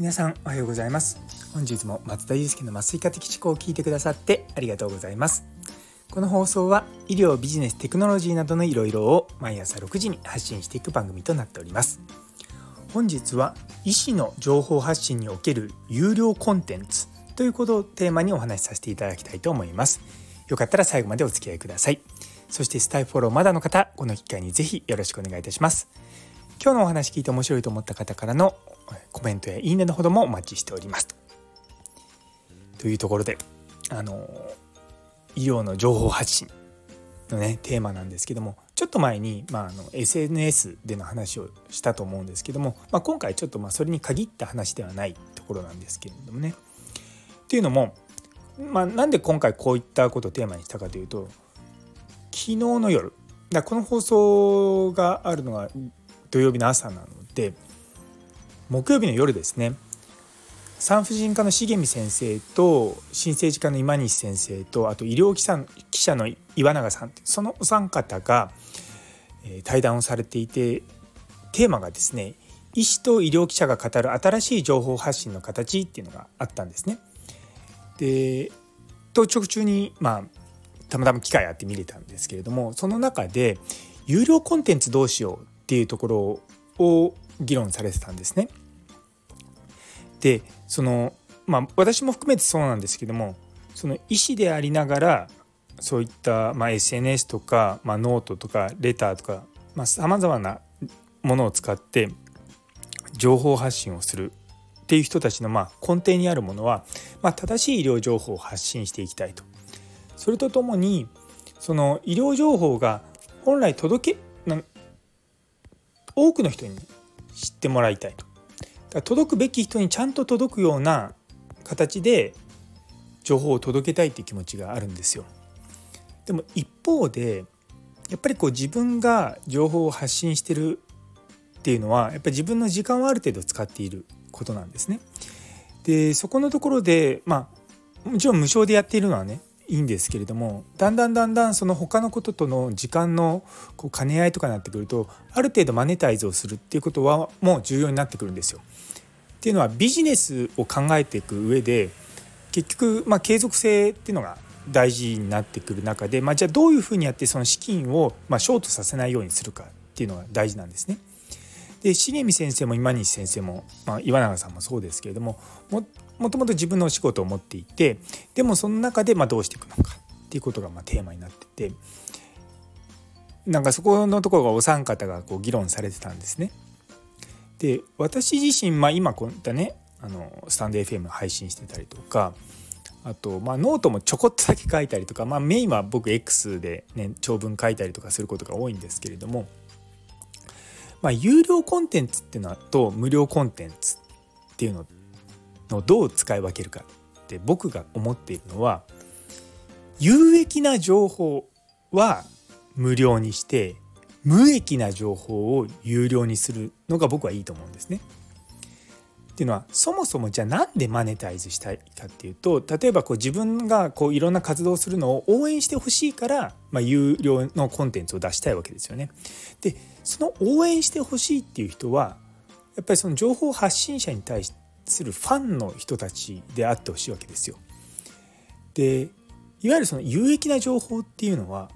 [0.00, 1.20] 皆さんおはようございます。
[1.52, 5.44] 本日も松田祐介の麻酔科的思考を聞いてくださってありがとうございます。
[6.10, 12.00] この放送は医療ビジネステクノロジーなどのいろいろを毎朝6時に発信していく番組となっております。
[12.94, 17.06] 本日は医師の情報発信における有料コンテンツ
[17.36, 20.00] ということをテーマにお話しさせていただきたいと思います。
[20.48, 22.00] よかったら最後までお付き合いください。
[22.48, 25.88] そしてスタイフォローまだの方この機会にぜひよろしくお願いいたします。
[26.62, 28.54] 今日のお話聞いて面白いと思った方からの
[29.12, 31.08] コメントやいいねのほどもお待ちしております。
[32.78, 33.36] というところで
[33.90, 34.26] あの
[35.36, 36.48] 医療の情報発信
[37.30, 46.54] のねテーマなんですけどもちょっと前に、まあ、あの SNS での話をしたと思うんですけども、まあ、今回ちょっとまあそれに限った話ではないところなんですけれどもね。
[47.44, 47.94] っていうのも、
[48.58, 51.28] まあ、なんで今回こういったことをテーマにしたかというと
[52.30, 53.12] 昨日の夜
[53.50, 55.68] だこの放送があるのが
[56.30, 57.52] 土曜日の朝なので
[58.70, 59.74] 木曜日の夜ですね
[60.78, 66.26] 産婦人科の重見先生と新生児科の今西先生とあと医療記者記者の
[66.56, 68.50] 岩永さんそのお三方が
[69.64, 70.82] 対談をされていて
[71.52, 72.34] テーマがですね
[72.74, 76.98] 医師と医療記者が語る新しい情報発信の形っていうのがあったんですね。
[77.98, 78.52] で
[79.12, 80.22] 当直中にまあ
[80.88, 83.58] たまたま機会あって見れたんですけれどもその中で
[84.06, 86.40] 有料コンテンツどうしようっていうところ
[86.78, 88.48] を議論されてたんですね。
[90.20, 91.12] でその
[91.46, 93.36] まあ私も含めてそうなんですけども
[93.74, 95.28] その医師でありながら
[95.80, 99.44] そういった、まあ、SNS とか、まあ、ノートとかレターとか
[99.86, 100.60] さまざ、まな
[101.22, 102.10] ものを使って
[103.16, 104.32] 情報発信をする
[104.82, 106.84] っていう人たちのまあ根底にあるものは、
[107.22, 109.44] まあ、正しい医療情報を発信していきたいと。
[110.16, 111.06] それとともに
[111.58, 113.02] その医療情報が
[113.42, 114.18] 本来届け
[116.14, 116.76] 多くの人に
[117.34, 118.29] 知ってもらいたいと。
[118.90, 121.12] 届くべき人にちゃんと届くような
[121.64, 122.34] 形で
[123.22, 125.24] 情報を届けたいっていう気持ちがあるんですよ。
[126.26, 127.44] でも一方で
[128.08, 130.80] やっぱりこう自分が情報を発信してる
[131.58, 135.00] っていうのはやっぱり自分の時間をある程度使っていることなんですね。
[135.84, 137.48] でそこのところでま
[138.04, 143.44] あもちろん無償でやっているのはねいいんですけれどもだんだんだんだんその他のこととの時間の
[143.76, 148.60] こう兼ね合いとかになってくるとある程度マネタイズをするっていうことはもう重要になってくるんですよ。
[148.60, 151.90] っていうのはビジネスを考えていく上で
[152.50, 154.38] 結局まあ継続性っていうのが
[154.68, 160.98] 大事になってくる中で、まあ、じゃあどういうふうにやってその資金をまあショートさせないようにするかっていうのが大事なんですね。
[161.82, 165.38] で重見先生も今西先生も、まあ、岩永さんもそうですけれども
[165.70, 165.82] も
[166.30, 167.98] ともと自分のお仕事を持っていて
[168.34, 169.96] でもその中でまどうしていくのか
[170.26, 171.74] っていうことがまテーマになってて
[173.46, 176.52] なんかそこのところがお三方がこう議論されてたんですね。
[177.58, 182.32] で私自身、まあ、今こういったねあのスタンド FM 配信してたりとか
[183.04, 189.46] あと、まあ、ノートもちょこっとだけ書いたりとか、まあ、メインは僕 X で、ね、長文書いたりとかすることが多いんですけれども、
[191.02, 194.86] まあ、有料コンテンツっていうのと無料コンテンツっていうの
[195.70, 196.84] のどう使い分けるか
[197.20, 198.82] って僕が思っているのは
[199.98, 201.48] 有益な情報
[201.92, 202.24] は
[202.74, 203.76] 無料にして
[204.24, 208.00] 無益な情報を有料にするのが僕はいいと思うんですね。
[209.32, 219.10] っていうのはそもそもじゃあなんでマネタイズしたいかっていうと例えばこう自分がこういろんな活動をするのを応援してほしいから、まあ、有料のコンテンツを出したいわけですよね。
[219.62, 219.76] で
[220.10, 222.16] その応援してほしいっていう人は
[222.76, 224.42] やっぱりその情報発信者に対
[224.86, 227.56] するファンの人たちであってほしいわけですよ。
[228.74, 229.08] で
[229.62, 231.70] いわゆるその有益な情報っていうのは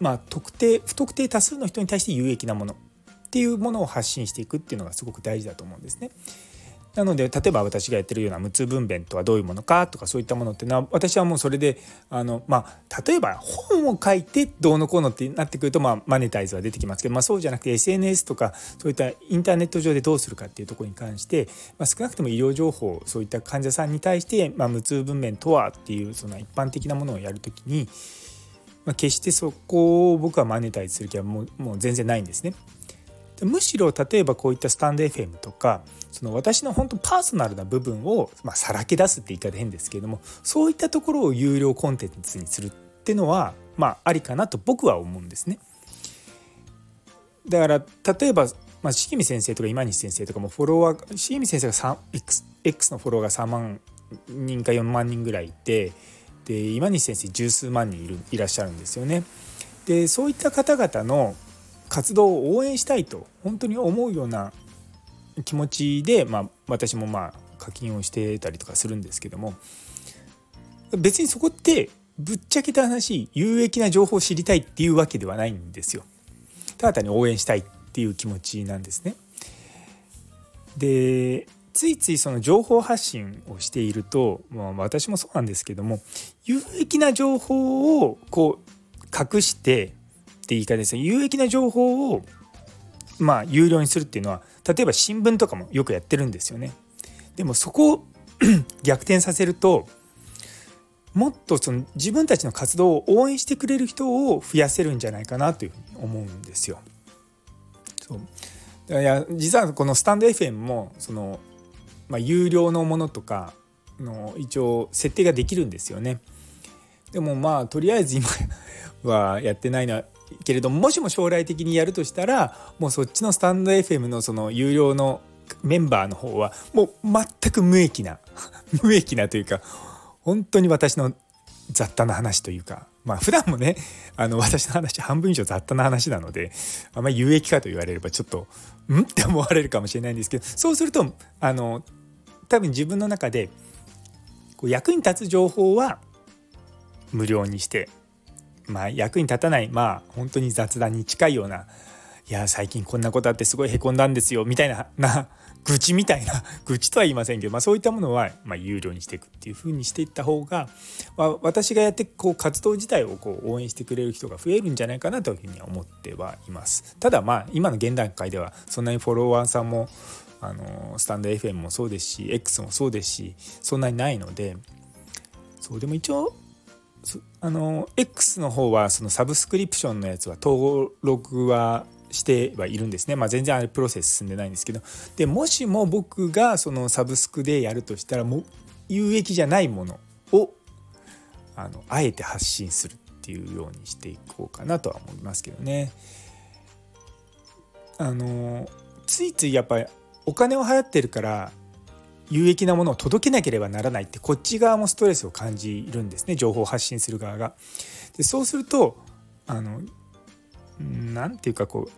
[0.00, 6.10] まあ特定不特定多数の人に対して有益なものっていうものを発信していくっていうのがすごく大事だと思うんですね。
[6.98, 11.78] なので例えば私がやってるような無痛分娩とはどういうものかとかそういったものっていうのは私はもうそれで
[12.10, 21.46] あの、まあ、例えば本を書いてどうのこうのってなってくると、まあ、マネタイズは出てきますけど、まあ、そうじゃなくて SNS とかそういったインターネット上でどうするかっていうところに関して、
[21.78, 27.88] まあ、少なくとも医療情報そういった患者さんに対して、まあ、無痛分娩とはっていうその一般的なものをやるときに、
[28.86, 32.54] まあ、決してそこを僕はマネタイズする気はもうもう全然ないんですね。
[33.38, 45.58] でむしろ例えばこういったスタンド FM とかその私の本当パーソナルな部分を、まあ、さらけ出すって言い方変ですけれどもそういったところを有料コンテンツにするってのはまあありかなと僕は思うんですね。
[47.48, 47.78] だから
[48.18, 48.46] 例えば、
[48.82, 53.80] まあ、重見先生とか今西先生とかもフォロワー重見先生が X, X のフォロワーが3万
[54.28, 55.92] 人か4万人ぐらいいて
[56.44, 59.22] で今西先生十数万人いるいらっしゃるんですよね。
[59.86, 61.34] でそういった方々の
[61.88, 64.52] 活動を応援したいと本当に思うような
[65.44, 69.54] 気持ちで、まあ、私もまあ課金をしてたりとかするんですけども
[70.96, 76.02] 別にそこってぶっちゃけた話有益な情報を知りたいっていうわけではないんですよ。
[76.76, 79.14] ただ単に応援したいっていう気持ちなんですね。
[80.76, 86.00] でついついその情報発信をしていると、まあ、私もそうなんですけども
[86.44, 89.92] 有益な情報をこう隠して
[90.48, 92.22] って言い方ですね有益な情報を
[93.18, 96.72] まあ有料にするっていうのは例えば新聞とかもよくやってるんですよね。
[97.36, 98.04] でもそこを
[98.82, 99.86] 逆転させると
[101.12, 106.78] もっとその自分たちの活動を応援してくれる人を増やせるんじゃないかなというふうに思うんですよ。
[108.00, 108.20] そう
[109.00, 111.40] いや実はこのスタンド FM もその
[112.08, 113.52] まあ、有料のものとか
[114.00, 116.20] の一応設定ができるんですよね。
[117.12, 118.28] でもまあとりあえず今
[119.04, 120.04] はやってないな
[120.44, 125.20] けれどももしも将来的にやるとしたらもうそっちのスタンド FM のその有料の
[125.62, 128.18] メンバーの方はもう全く無益な
[128.82, 129.60] 無益なというか
[130.20, 131.12] 本当に私の
[131.70, 133.76] 雑多な話というかまあ普段もね
[134.16, 136.52] あの私の話半分以上雑多な話なので
[136.94, 138.46] あんまり有益かと言われればちょっと
[138.92, 139.00] ん？
[139.00, 141.82] って思われるかもしれないんですけどそうするとあの
[142.48, 143.50] 多分自分の中で
[144.56, 145.98] こう役に立つ情報は
[147.12, 147.88] 無料にして
[148.68, 151.66] まあ役に立たないまあ本当に雑談に近いような
[152.28, 155.28] いや最近こんなことあってすごいへこんだんですよみたいなな
[155.64, 160.68] 愚痴みたいな 愚痴とは言いませんけど、まあ、そういったものはま有料にしていくっていう風にしていった方が、
[161.16, 166.96] まあ、私がやってこう活動自体をこう応援してくれる人が増えるんじゃないかなというふうには思ってはいます。
[167.00, 169.88] ただまあ今の現段階ではそんなにフォロワーさんも
[170.40, 174.56] あのスタンド FM もそうですし X もそうですしそんなにないので
[175.60, 176.34] そうでも一応
[177.40, 184.80] あの X の方はそのサブスクリプションのやつは登録はしてはいるんですね、まあ、全然あれプロセス進んでないんですけど
[185.16, 188.44] でもしも僕がそのサブスクでやるとしたらもう
[188.88, 190.00] 有益じゃないもの
[190.32, 190.50] を
[191.54, 195.92] あのあえて発信するっていうようにしていこうかなとは思いますけどね。
[197.98, 198.68] あの
[199.06, 199.86] ついついやっぱり
[200.24, 201.52] お金を払ってるから
[202.30, 206.36] 有益なものを届けなければならないってこっち側もストレスを感じるんですね。
[206.36, 207.54] 情報を発信する側が。
[208.16, 208.98] でそうすると
[209.46, 209.80] あの
[210.78, 211.90] 何て言うかこう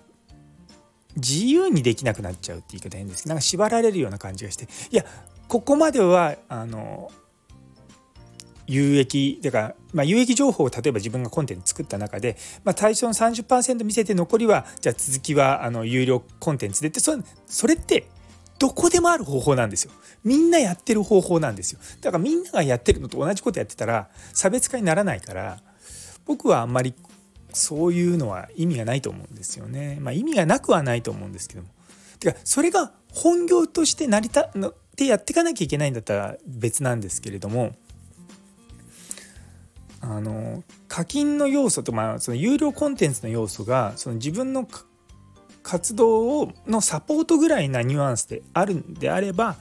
[1.17, 3.23] 自由にできなくなっちゃうって言い方変です。
[3.23, 4.69] けどなんか縛られるような感じがして。
[4.91, 5.05] いや
[5.49, 7.11] ここまではあの
[8.71, 18.06] 有益だから、まあ、有益情報を例えば自分がコンテンツ作った中で、まあ、対象の30%見せて残りはじゃあ続きはあの有料コンテンツでってそそれって
[18.61, 19.93] どこでもある方法なんですよ。
[20.23, 21.81] みんなやってる方法なんですよ。
[22.03, 25.61] だからみんながやってるのと同じことやってたら差別化にならないから
[26.27, 26.95] 僕はあんまり
[27.55, 29.97] そういうのは意味がないと思うんですよね。
[30.01, 31.69] まあ意味がなくはないと思うんですけども。
[32.21, 37.75] てかそれが本業として成り立ってやっていかなきゃいけないんだったら別なんですけれども
[40.03, 44.69] あの課金の要素と、まあ、その有料コンテンツの要素がその自分の
[45.62, 49.57] 活動をのサポートぐらいなニュアンスであるんであれば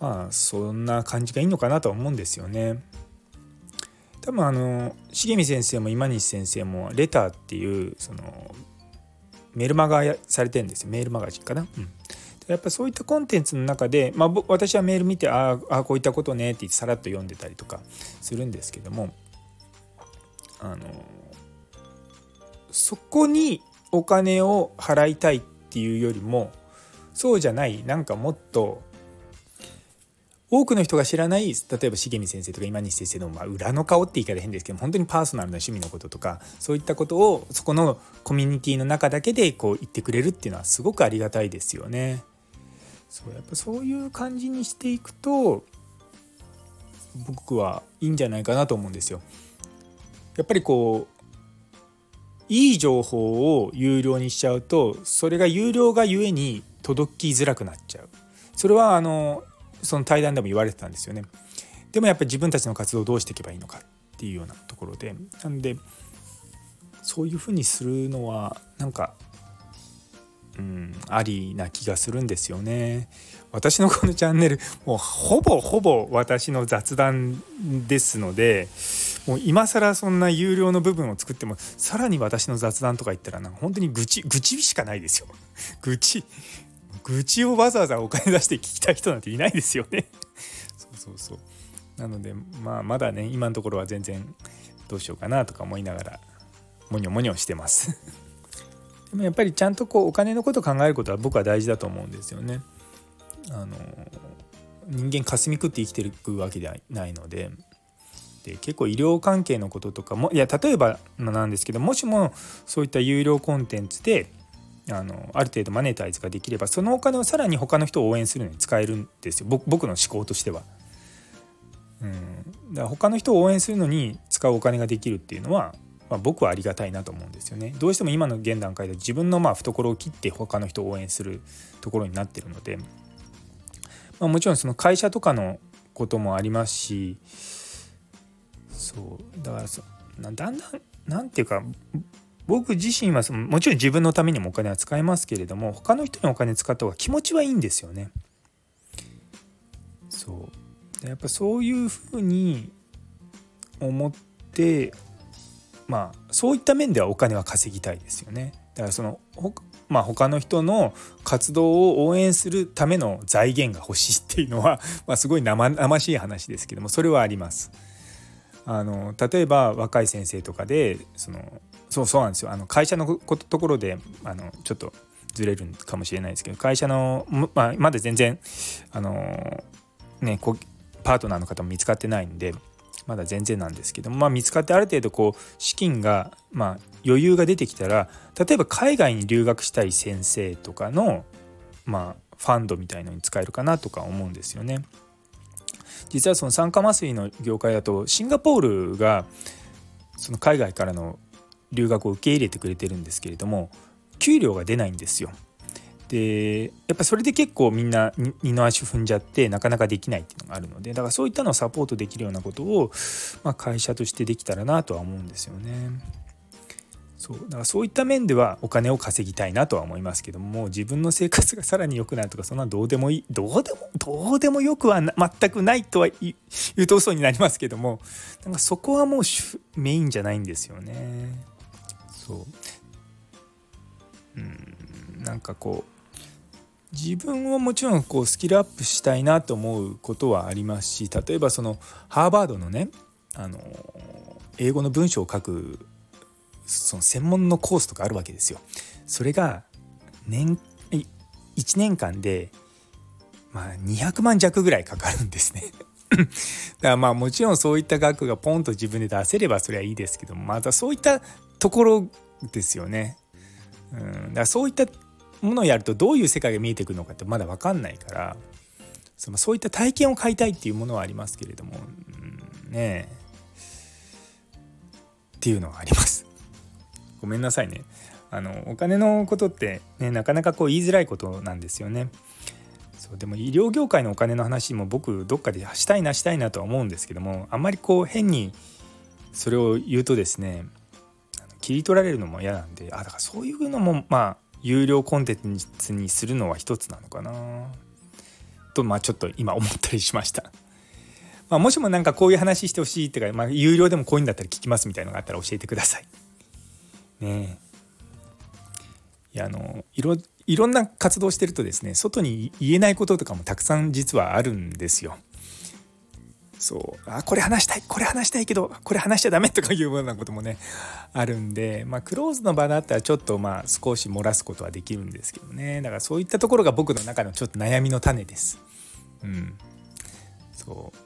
[0.00, 2.82] まあそんな感じがいいのかなとは思うんですよね。
[4.20, 8.54] 多分あの重見先生も今西先生もレターっていうその
[9.54, 11.66] メルマガされてるんですよメールマガジンかな？
[11.76, 11.88] うん
[12.46, 17.80] やっぱそういったコンテンツの中で、まあ、私はメール見てああこういったことねってってさらっと読んでたりとか
[18.20, 19.14] するんですけども
[20.60, 20.86] あの
[22.70, 23.62] そこに
[23.94, 26.50] お金を払いたいっていうよりも
[27.14, 28.82] そうじゃないなんかもっと
[30.50, 42.24] 多くの人が知らない例えば重見先生とか今西先生の、まあ、裏の顔って言い方変ですけど本当にパーソナルな趣味のこととかそういったことをそこのコミュニティの中だけでこう言ってくれるっていうのはすごくありがたいですよね。
[43.08, 45.64] そうやっぱそういう感じにしていくと
[47.26, 49.20] 僕はいいんじゃないかなと思うんですよ。
[50.36, 51.13] やっぱりこう
[52.48, 58.08] いい情報を有料にしちゃうとそれが有料がゆえに届きづらくなっちゃう。
[58.56, 59.44] それはあの
[59.82, 61.22] その対談でも言われてたんですよね。
[61.92, 63.80] でもやっぱり自分たちの活動をどうしていけばいいのかっ
[64.18, 65.14] ていうようなところで。
[65.42, 65.76] なんで
[67.02, 69.14] そういうふうにするのはなんか
[70.58, 73.08] うん、ありな気がするんですよね。
[73.52, 77.42] 私のこのチャンネルもうほぼほぼ私の雑談
[77.86, 78.68] ですので
[79.26, 85.26] もう今更そんな有料の部分を作ってもさらに私の雑談とか言ったらなんか本当に愚痴愚痴しかないですよ。
[85.82, 86.24] 愚痴
[87.04, 90.06] 愚痴をわざわざお金出して聞きたい人なんていないですよね。
[90.76, 91.38] そうそうそう
[92.00, 94.34] なのでまあまだね今のところは全然
[94.88, 96.20] どうしようかなとか思いながら
[96.90, 97.98] モニョモニョしてます。
[99.10, 102.60] でもやっぱりちゃんとこうお金のこと考えることは僕は大事だと思うんですよね。
[103.50, 103.76] あの
[104.86, 107.50] 人間霞食って生きてるわけではないので
[108.44, 112.32] で結構医療関係のこととかもいや例えばなんですけどもしも
[112.66, 114.30] そういった有料コンテンツで
[114.90, 120.62] あのある程度マネタイズができればそのお金をさらに他の人を応援するのに使えるんですよ僕の思考としては。
[122.02, 125.74] うん、だから他の人を応援するのに使うお金ができるっていうのは、
[126.10, 127.74] まあ、僕はありがたいなと思うんですよね。
[127.78, 131.40] どうしても今の現段階で自分のまあ懐を切って他の人を応援する
[131.80, 135.58] ところになってるので、まあ、もちろんその会社とかの
[135.94, 137.16] こともありますし
[138.84, 139.82] そうだからそ
[140.20, 140.58] だんだん
[141.06, 141.62] なんていうか
[142.46, 148.10] 僕自身はそのもちろん自分のためにもお金は使えますけれども他の人にお金使った方が気持ちはいいんですよね。
[150.10, 150.48] そ
[151.02, 152.70] うやっぱそういうふうに
[153.80, 154.12] 思っ
[154.52, 154.92] て
[155.88, 158.52] まあそういった面ではお金は稼ぎたいですよね。
[158.74, 159.18] だからその
[159.88, 167.70] まあ、他の人の活動を応援するための財源が欲しいっていうのは、まあ、すごい生々しい話ですけどもそれはあります。
[168.66, 174.92] あの例えば若い先生とかでそのそうそうなんですよあの会社のところであのちょっと
[175.32, 178.38] ずれるかもしれないですけど会社の、ま、まだ全然
[178.92, 179.62] あの
[180.20, 180.56] ねこ
[181.02, 182.54] パートナーの方も見つかってないんで
[183.06, 191.24] まだ全然なんですけども、まあ、見つかってある程度こう資金が、まあ、余裕が出てきたら例えば海外に留学したい先生とかの、
[191.84, 194.82] まあ、ファンドみたいのに使えるかなとか思うんですよね。
[196.14, 199.24] 実はその酸化麻酔の業界だとシンガポールが
[200.16, 201.18] その海外からの
[201.72, 203.68] 留学を受け入れてくれてるんですけれども
[204.20, 205.30] 給料が出ないんですよ。
[206.06, 208.12] でやっぱそれで結構みんな
[208.44, 212.92] 二の足踏んじゃってなかなかできないっていうのがあるのでだからそういったのをサポートできるようなことを、
[213.42, 215.72] まあ、会社としてできたらなとは思うんですよね。
[217.24, 217.38] そう。
[217.44, 226.34] だからそういった面ではお金を稼ぎたいなとは思いますけども自分の生活がさらに良くなるとかそんなどうでもいいどうでもどうでもよくは全くないとは言
[226.76, 228.00] うと嘘になりますけども
[228.44, 229.22] なんかそこはもう
[229.76, 231.30] メインじゃないんですよね。
[232.12, 232.46] そう。
[234.36, 235.24] うん。
[235.24, 235.94] なんかこう
[236.92, 241.78] 自分をもちろんこうスキルアップしたいなと思うことはありますし例えばその
[242.08, 242.90] ハーバードのね
[243.34, 243.58] あの
[244.58, 245.86] 英語の文章を書く
[246.66, 248.60] その専門のコースとかあるわけですよ。
[249.06, 249.64] それが
[250.26, 250.58] 年
[251.56, 252.50] 1年間で、
[253.52, 255.64] まあ、200万弱ぐらいかかるんですね。
[256.10, 256.28] だか
[256.80, 261.20] らまあもちろんそういった額がポンと自分で出せればそれはいいですけどもまたそういった
[261.58, 262.08] ところ
[262.52, 263.16] ですよね。
[263.92, 264.86] うん、だからそういった
[265.40, 268.36] ものをやるとどういう世界が見えてくるのかってまだ分かんないから
[269.16, 271.78] そのそういった体験を買いたいっていうものはありますけれども、
[272.66, 273.08] うん、ね
[275.36, 276.26] っていうのはあります。
[277.24, 277.84] ごめんなさいね
[278.30, 282.10] あのお金のことってねなかなかこう言いづらいことなんですよね
[282.98, 288.52] そうでも医療業界のお金の話も僕どっかでしたいなしたいなとは思うんですけどもあんまりこう変に
[289.32, 290.66] それを言うとですね
[291.62, 297.32] 切り取られるのも嫌なんであだからそういうのもまあ有料コンテンツにするのは一つなのかな
[298.74, 300.52] とまあちょっと今思ったりしました。
[301.50, 306.04] まあ、もしも何かこういう話してほしいってか、まあ、有料でもこういうんだったら聞きますみたいなのがあったら教えてください。
[307.20, 307.58] ね。
[309.32, 310.16] いやあのいろ
[310.46, 315.16] いろんな活動してるとですね外に言えないこととかもたくさん実はあるんですよ。
[316.58, 317.10] そう。
[317.10, 320.56] あこれ話したいこれ話したいけどこれ話しちゃダメとかいうようなこともね
[321.12, 325.82] あるんでまあクローズの場だったらちょっとまあ少し漏らすことはできるんですけどね。
[325.82, 328.58] だからそういったところが僕の中のちょっと悩みの種です。
[329.22, 329.54] うん、
[330.52, 330.98] そう。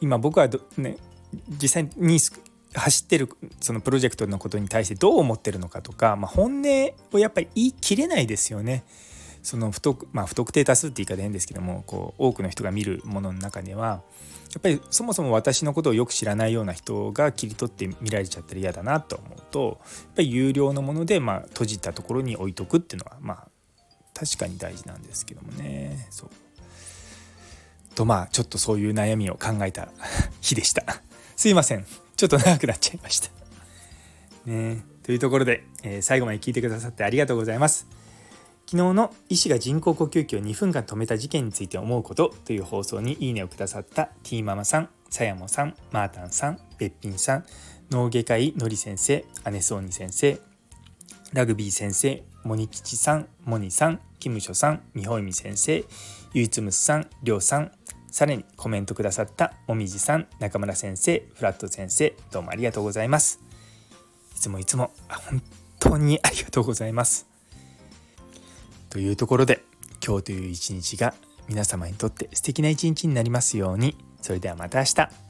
[0.00, 0.96] 今僕はね
[1.60, 2.18] 実際に
[2.74, 3.28] 走ってる
[3.60, 6.68] そのプロジェクトのことに対してどう思ってるのかとか、まあ、本音
[7.12, 8.84] をやっぱり言い切れないですよね。
[9.42, 14.02] その不特,、まあ、不特定多数って言い方変ですけどもこう多くの人が見るものの中には
[14.54, 23.48] やっぱりそもそも私のことをよく知らないような人が切り取って見られちゃったら嫌だなと思うとやっぱり有料のもので、まあ、閉じたところに置いとくっていうのはまあ
[24.14, 26.06] 確かに大事なんですけどもね。
[26.10, 26.30] そう
[27.94, 29.88] とまあちょっとそういう悩みを考えた
[30.40, 30.84] 日でした。
[31.36, 31.84] すいません。
[32.22, 33.30] ちょっと長くなっちゃいました。
[34.46, 37.88] ねというところで、えー、最後まで聞いてくださってありがとうございます。
[38.64, 47.44] 昨日の医師が人工呼吸器を2分間止めた事件について思うことという放送にいいねをくださった T ママさん、さやもさん、マータンさん、べっぴんさん、
[47.90, 50.38] 脳外科医のり先生、姉そうに先生、
[51.32, 55.84] ラグビー先生、モニ吉さん、モニさん、キムショさん、ミホイミ先生、
[56.32, 57.72] ゆいつむすさん、りょうさん、
[58.12, 63.40] さらにコメントくださったもみじさん中村先生フラット先生どうもありがとうございます。
[64.36, 65.42] いつもいつも本
[65.78, 67.26] 当にありがとうございます。
[68.90, 69.62] というところで
[70.06, 71.14] 今日という一日が
[71.48, 73.96] 皆様にとって素敵な一日になりますように。
[74.20, 75.21] それではまた明日。